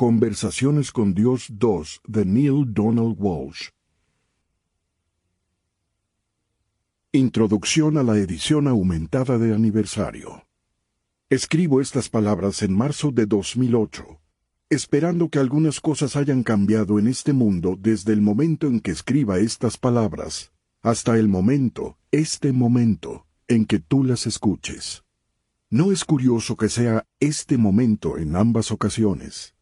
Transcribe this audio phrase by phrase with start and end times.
[0.00, 3.70] Conversaciones con Dios 2 de Neil Donald Walsh.
[7.10, 10.46] Introducción a la edición aumentada de aniversario.
[11.28, 14.20] Escribo estas palabras en marzo de 2008,
[14.70, 19.40] esperando que algunas cosas hayan cambiado en este mundo desde el momento en que escriba
[19.40, 25.02] estas palabras hasta el momento, este momento, en que tú las escuches.
[25.70, 29.57] ¿No es curioso que sea este momento en ambas ocasiones?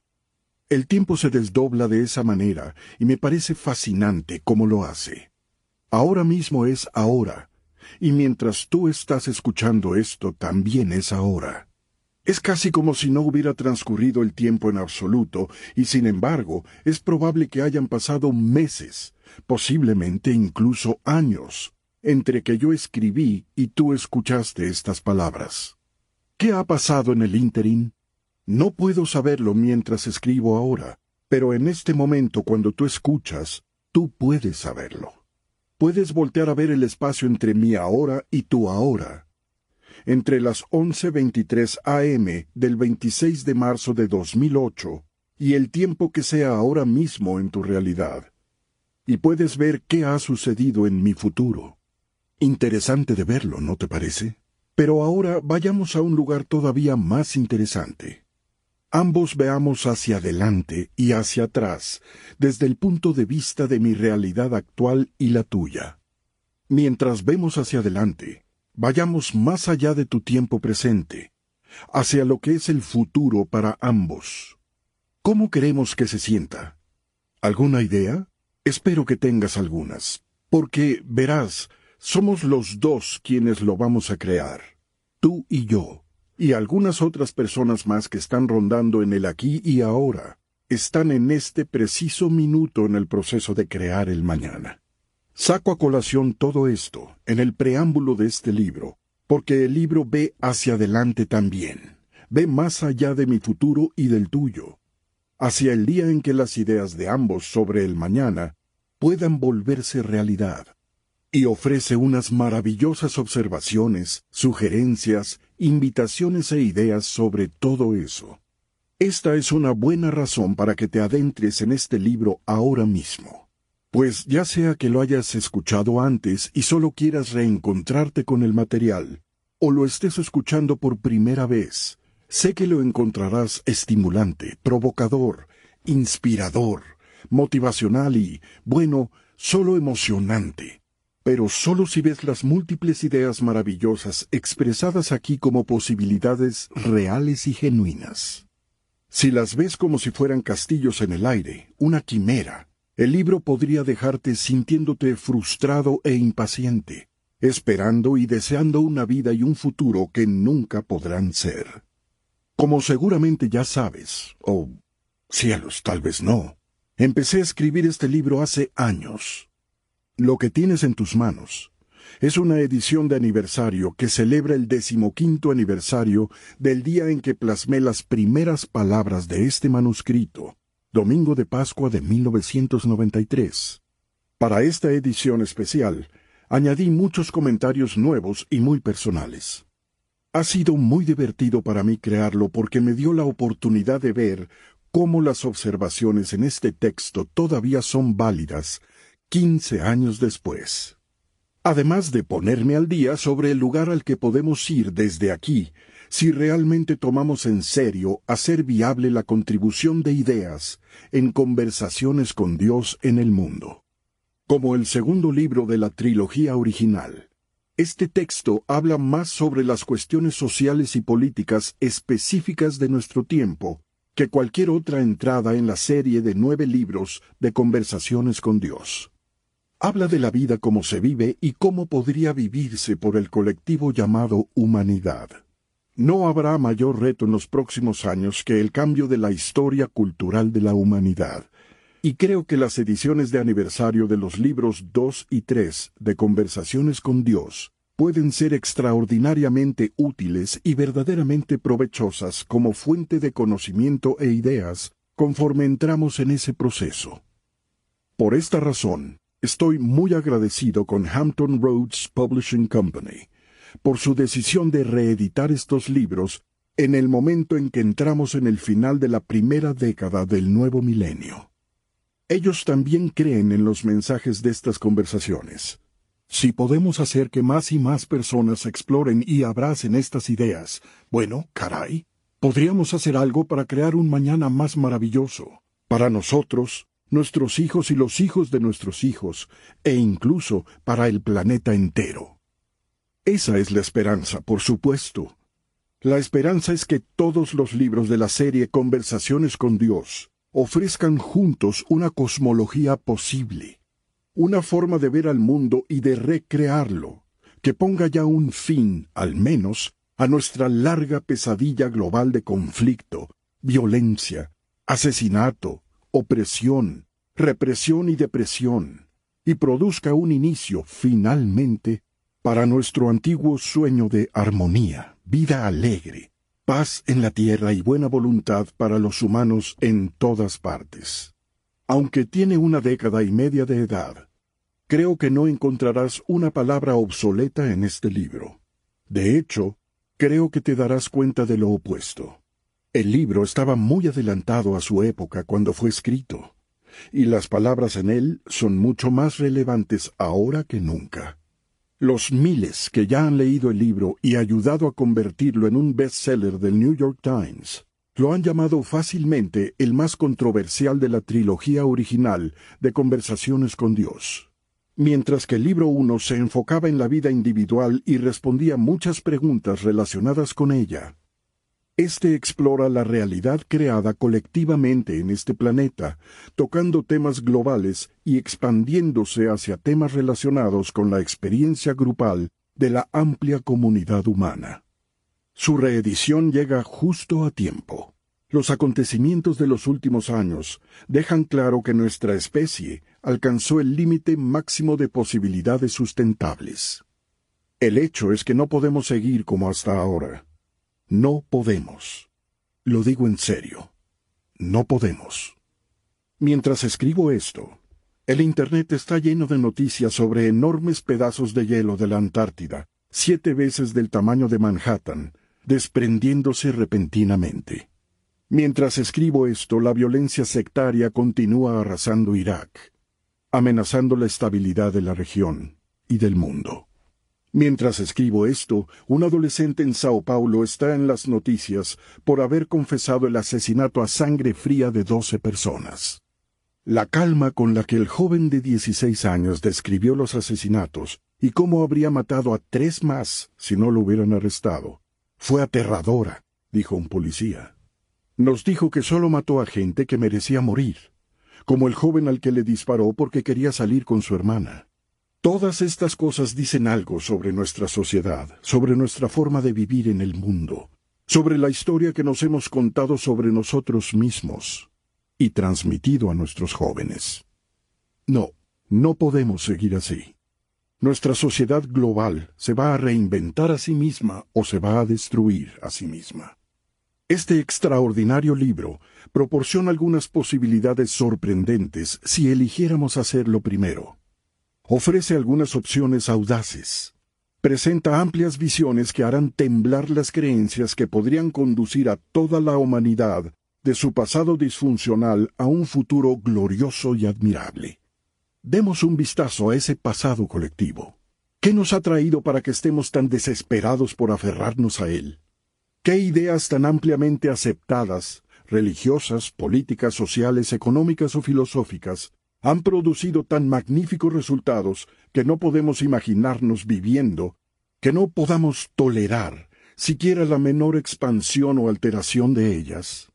[0.68, 5.30] El tiempo se desdobla de esa manera y me parece fascinante cómo lo hace.
[5.92, 7.50] Ahora mismo es ahora,
[8.00, 11.68] y mientras tú estás escuchando esto también es ahora.
[12.24, 16.98] Es casi como si no hubiera transcurrido el tiempo en absoluto, y sin embargo es
[16.98, 19.14] probable que hayan pasado meses,
[19.46, 25.76] posiblemente incluso años, entre que yo escribí y tú escuchaste estas palabras.
[26.36, 27.92] ¿Qué ha pasado en el ínterin?
[28.48, 34.58] No puedo saberlo mientras escribo ahora, pero en este momento cuando tú escuchas, tú puedes
[34.58, 35.24] saberlo.
[35.78, 39.26] Puedes voltear a ver el espacio entre mi ahora y tu ahora.
[40.04, 45.04] Entre las 11.23 am del 26 de marzo de 2008
[45.40, 48.32] y el tiempo que sea ahora mismo en tu realidad.
[49.06, 51.78] Y puedes ver qué ha sucedido en mi futuro.
[52.38, 54.38] Interesante de verlo, ¿no te parece?
[54.76, 58.25] Pero ahora vayamos a un lugar todavía más interesante
[58.90, 62.00] ambos veamos hacia adelante y hacia atrás,
[62.38, 65.98] desde el punto de vista de mi realidad actual y la tuya.
[66.68, 71.32] Mientras vemos hacia adelante, vayamos más allá de tu tiempo presente,
[71.92, 74.58] hacia lo que es el futuro para ambos.
[75.22, 76.78] ¿Cómo queremos que se sienta?
[77.40, 78.28] ¿Alguna idea?
[78.64, 84.60] Espero que tengas algunas, porque, verás, somos los dos quienes lo vamos a crear,
[85.20, 86.05] tú y yo
[86.38, 91.30] y algunas otras personas más que están rondando en el aquí y ahora están en
[91.30, 94.80] este preciso minuto en el proceso de crear el mañana.
[95.34, 100.34] Saco a colación todo esto en el preámbulo de este libro, porque el libro ve
[100.40, 101.98] hacia adelante también,
[102.30, 104.78] ve más allá de mi futuro y del tuyo,
[105.38, 108.56] hacia el día en que las ideas de ambos sobre el mañana
[108.98, 110.66] puedan volverse realidad
[111.30, 118.40] y ofrece unas maravillosas observaciones, sugerencias, invitaciones e ideas sobre todo eso.
[118.98, 123.48] Esta es una buena razón para que te adentres en este libro ahora mismo.
[123.90, 129.22] Pues ya sea que lo hayas escuchado antes y solo quieras reencontrarte con el material,
[129.58, 135.48] o lo estés escuchando por primera vez, sé que lo encontrarás estimulante, provocador,
[135.84, 136.82] inspirador,
[137.30, 140.82] motivacional y, bueno, solo emocionante
[141.26, 148.46] pero solo si ves las múltiples ideas maravillosas expresadas aquí como posibilidades reales y genuinas.
[149.08, 153.82] Si las ves como si fueran castillos en el aire, una quimera, el libro podría
[153.82, 157.08] dejarte sintiéndote frustrado e impaciente,
[157.40, 161.82] esperando y deseando una vida y un futuro que nunca podrán ser.
[162.54, 164.68] Como seguramente ya sabes, o
[165.28, 166.56] cielos, tal vez no,
[166.96, 169.48] empecé a escribir este libro hace años,
[170.18, 171.72] lo que tienes en tus manos
[172.20, 177.80] es una edición de aniversario que celebra el decimoquinto aniversario del día en que plasmé
[177.80, 180.56] las primeras palabras de este manuscrito,
[180.90, 183.82] domingo de Pascua de 1993.
[184.38, 186.08] Para esta edición especial,
[186.48, 189.66] añadí muchos comentarios nuevos y muy personales.
[190.32, 194.48] Ha sido muy divertido para mí crearlo porque me dio la oportunidad de ver
[194.90, 198.80] cómo las observaciones en este texto todavía son válidas
[199.28, 200.98] quince años después.
[201.64, 205.72] Además de ponerme al día sobre el lugar al que podemos ir desde aquí,
[206.08, 210.78] si realmente tomamos en serio hacer viable la contribución de ideas
[211.10, 213.82] en conversaciones con Dios en el mundo.
[214.46, 217.28] Como el segundo libro de la trilogía original,
[217.76, 223.80] este texto habla más sobre las cuestiones sociales y políticas específicas de nuestro tiempo
[224.14, 229.10] que cualquier otra entrada en la serie de nueve libros de conversaciones con Dios
[229.78, 234.48] habla de la vida como se vive y cómo podría vivirse por el colectivo llamado
[234.54, 235.28] humanidad.
[235.94, 240.52] No habrá mayor reto en los próximos años que el cambio de la historia cultural
[240.52, 241.46] de la humanidad,
[242.02, 247.00] y creo que las ediciones de aniversario de los libros 2 y 3 de Conversaciones
[247.00, 254.92] con Dios pueden ser extraordinariamente útiles y verdaderamente provechosas como fuente de conocimiento e ideas
[255.16, 257.22] conforme entramos en ese proceso.
[258.16, 263.28] Por esta razón, Estoy muy agradecido con Hampton Roads Publishing Company
[263.82, 266.42] por su decisión de reeditar estos libros
[266.78, 270.80] en el momento en que entramos en el final de la primera década del nuevo
[270.80, 271.50] milenio.
[272.28, 275.80] Ellos también creen en los mensajes de estas conversaciones.
[276.28, 280.80] Si podemos hacer que más y más personas exploren y abracen estas ideas,
[281.10, 282.06] bueno, caray,
[282.40, 288.20] podríamos hacer algo para crear un mañana más maravilloso, para nosotros, nuestros hijos y los
[288.20, 289.48] hijos de nuestros hijos,
[289.84, 292.38] e incluso para el planeta entero.
[293.24, 295.36] Esa es la esperanza, por supuesto.
[296.00, 301.84] La esperanza es que todos los libros de la serie Conversaciones con Dios ofrezcan juntos
[301.88, 303.80] una cosmología posible,
[304.34, 307.24] una forma de ver al mundo y de recrearlo,
[307.62, 313.28] que ponga ya un fin, al menos, a nuestra larga pesadilla global de conflicto,
[313.60, 314.52] violencia,
[314.86, 315.82] asesinato,
[316.16, 319.08] opresión, represión y depresión,
[319.44, 322.02] y produzca un inicio, finalmente,
[322.40, 326.30] para nuestro antiguo sueño de armonía, vida alegre,
[326.64, 331.34] paz en la tierra y buena voluntad para los humanos en todas partes.
[331.86, 334.28] Aunque tiene una década y media de edad,
[334.86, 338.60] creo que no encontrarás una palabra obsoleta en este libro.
[339.08, 339.76] De hecho,
[340.16, 342.38] creo que te darás cuenta de lo opuesto.
[342.96, 346.54] El libro estaba muy adelantado a su época cuando fue escrito,
[347.12, 351.36] y las palabras en él son mucho más relevantes ahora que nunca.
[351.98, 356.58] Los miles que ya han leído el libro y ayudado a convertirlo en un bestseller
[356.58, 357.84] del New York Times
[358.14, 364.50] lo han llamado fácilmente el más controversial de la trilogía original de Conversaciones con Dios.
[364.94, 369.82] Mientras que el libro 1 se enfocaba en la vida individual y respondía muchas preguntas
[369.82, 371.14] relacionadas con ella,
[371.96, 376.18] este explora la realidad creada colectivamente en este planeta,
[376.54, 383.60] tocando temas globales y expandiéndose hacia temas relacionados con la experiencia grupal de la amplia
[383.60, 384.84] comunidad humana.
[385.54, 388.14] Su reedición llega justo a tiempo.
[388.50, 394.98] Los acontecimientos de los últimos años dejan claro que nuestra especie alcanzó el límite máximo
[394.98, 397.04] de posibilidades sustentables.
[397.80, 400.44] El hecho es que no podemos seguir como hasta ahora.
[401.08, 402.28] No podemos.
[402.82, 403.92] Lo digo en serio.
[404.58, 405.56] No podemos.
[406.40, 407.78] Mientras escribo esto,
[408.26, 413.54] el Internet está lleno de noticias sobre enormes pedazos de hielo de la Antártida, siete
[413.54, 415.32] veces del tamaño de Manhattan,
[415.64, 417.88] desprendiéndose repentinamente.
[418.48, 422.92] Mientras escribo esto, la violencia sectaria continúa arrasando Irak,
[423.52, 425.76] amenazando la estabilidad de la región
[426.08, 426.85] y del mundo.
[427.52, 433.26] Mientras escribo esto, un adolescente en Sao Paulo está en las noticias por haber confesado
[433.26, 436.20] el asesinato a sangre fría de doce personas.
[436.84, 441.82] La calma con la que el joven de 16 años describió los asesinatos y cómo
[441.82, 445.00] habría matado a tres más si no lo hubieran arrestado
[445.38, 447.76] fue aterradora, dijo un policía.
[448.36, 450.96] Nos dijo que solo mató a gente que merecía morir,
[451.64, 454.85] como el joven al que le disparó porque quería salir con su hermana.
[455.40, 460.34] Todas estas cosas dicen algo sobre nuestra sociedad, sobre nuestra forma de vivir en el
[460.34, 460.90] mundo,
[461.26, 464.90] sobre la historia que nos hemos contado sobre nosotros mismos
[465.38, 467.44] y transmitido a nuestros jóvenes.
[468.26, 468.50] No,
[468.88, 470.34] no podemos seguir así.
[470.98, 475.74] Nuestra sociedad global se va a reinventar a sí misma o se va a destruir
[475.82, 476.58] a sí misma.
[477.28, 479.00] Este extraordinario libro
[479.30, 484.15] proporciona algunas posibilidades sorprendentes si eligiéramos hacerlo primero
[484.88, 487.14] ofrece algunas opciones audaces.
[487.60, 493.52] Presenta amplias visiones que harán temblar las creencias que podrían conducir a toda la humanidad
[493.82, 498.00] de su pasado disfuncional a un futuro glorioso y admirable.
[498.62, 501.16] Demos un vistazo a ese pasado colectivo.
[501.60, 505.40] ¿Qué nos ha traído para que estemos tan desesperados por aferrarnos a él?
[506.02, 512.32] ¿Qué ideas tan ampliamente aceptadas, religiosas, políticas, sociales, económicas o filosóficas,
[512.66, 517.56] han producido tan magníficos resultados que no podemos imaginarnos viviendo,
[518.00, 523.30] que no podamos tolerar siquiera la menor expansión o alteración de ellas?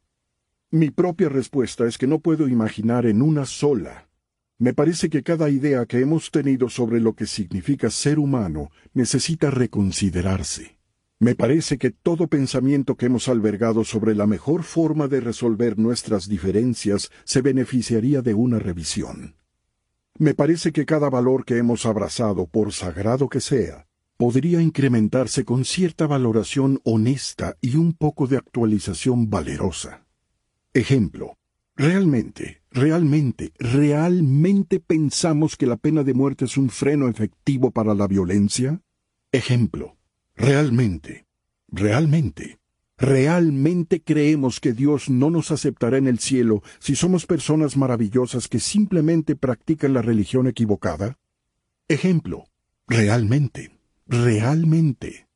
[0.70, 4.10] Mi propia respuesta es que no puedo imaginar en una sola.
[4.58, 9.50] Me parece que cada idea que hemos tenido sobre lo que significa ser humano necesita
[9.50, 10.81] reconsiderarse.
[11.22, 16.28] Me parece que todo pensamiento que hemos albergado sobre la mejor forma de resolver nuestras
[16.28, 19.36] diferencias se beneficiaría de una revisión.
[20.18, 23.86] Me parece que cada valor que hemos abrazado, por sagrado que sea,
[24.18, 30.08] podría incrementarse con cierta valoración honesta y un poco de actualización valerosa.
[30.74, 31.38] Ejemplo,
[31.76, 38.08] ¿realmente, realmente, realmente pensamos que la pena de muerte es un freno efectivo para la
[38.08, 38.82] violencia?
[39.32, 39.98] Ejemplo,
[40.42, 41.28] Realmente,
[41.68, 42.62] realmente,
[42.98, 48.60] ¿Realmente creemos que Dios no nos aceptará en el cielo si somos personas maravillosas que
[48.60, 51.18] simplemente practican la religión equivocada?
[51.88, 52.46] Ejemplo,
[52.86, 55.28] realmente, realmente,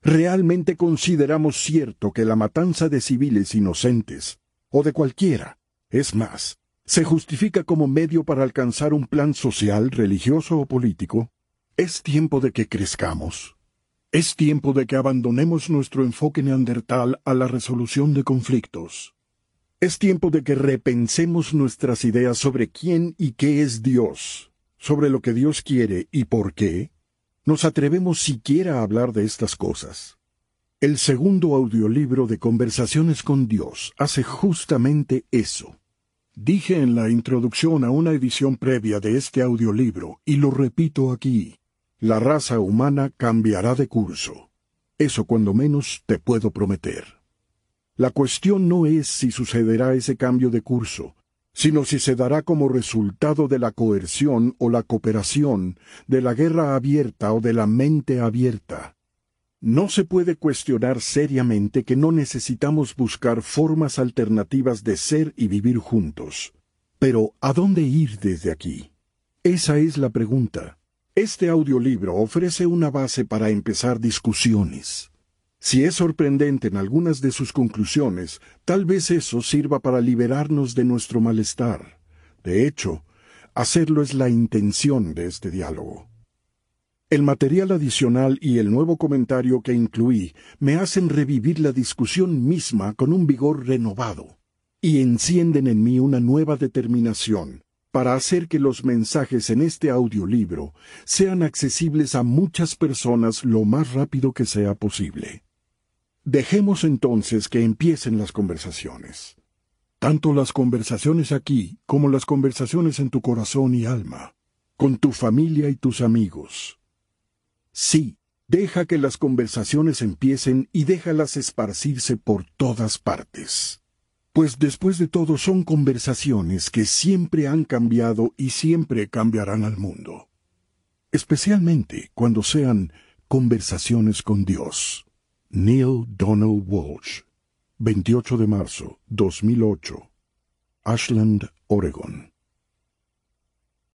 [0.00, 4.38] realmente consideramos cierto que la matanza de civiles inocentes,
[4.70, 5.58] o de cualquiera,
[5.90, 11.32] es más, se justifica como medio para alcanzar un plan social, religioso o político,
[11.76, 13.57] es tiempo de que crezcamos.
[14.10, 19.14] Es tiempo de que abandonemos nuestro enfoque neandertal a la resolución de conflictos.
[19.80, 25.20] Es tiempo de que repensemos nuestras ideas sobre quién y qué es Dios, sobre lo
[25.20, 26.90] que Dios quiere y por qué.
[27.44, 30.16] Nos atrevemos siquiera a hablar de estas cosas.
[30.80, 35.76] El segundo audiolibro de Conversaciones con Dios hace justamente eso.
[36.34, 41.58] Dije en la introducción a una edición previa de este audiolibro, y lo repito aquí,
[42.00, 44.50] la raza humana cambiará de curso.
[44.98, 47.18] Eso cuando menos te puedo prometer.
[47.96, 51.16] La cuestión no es si sucederá ese cambio de curso,
[51.52, 56.76] sino si se dará como resultado de la coerción o la cooperación, de la guerra
[56.76, 58.96] abierta o de la mente abierta.
[59.60, 65.78] No se puede cuestionar seriamente que no necesitamos buscar formas alternativas de ser y vivir
[65.78, 66.52] juntos.
[67.00, 68.92] Pero, ¿a dónde ir desde aquí?
[69.42, 70.77] Esa es la pregunta.
[71.18, 75.10] Este audiolibro ofrece una base para empezar discusiones.
[75.58, 80.84] Si es sorprendente en algunas de sus conclusiones, tal vez eso sirva para liberarnos de
[80.84, 81.98] nuestro malestar.
[82.44, 83.02] De hecho,
[83.52, 86.08] hacerlo es la intención de este diálogo.
[87.10, 92.94] El material adicional y el nuevo comentario que incluí me hacen revivir la discusión misma
[92.94, 94.38] con un vigor renovado
[94.80, 100.74] y encienden en mí una nueva determinación para hacer que los mensajes en este audiolibro
[101.04, 105.44] sean accesibles a muchas personas lo más rápido que sea posible.
[106.24, 109.36] Dejemos entonces que empiecen las conversaciones.
[109.98, 114.34] Tanto las conversaciones aquí como las conversaciones en tu corazón y alma,
[114.76, 116.78] con tu familia y tus amigos.
[117.72, 123.80] Sí, deja que las conversaciones empiecen y déjalas esparcirse por todas partes
[124.32, 130.28] pues después de todo son conversaciones que siempre han cambiado y siempre cambiarán al mundo,
[131.12, 132.92] especialmente cuando sean
[133.26, 135.06] conversaciones con Dios.
[135.50, 137.22] Neil Donald Walsh,
[137.78, 140.10] 28 de marzo 2008,
[140.84, 142.32] Ashland, Oregon.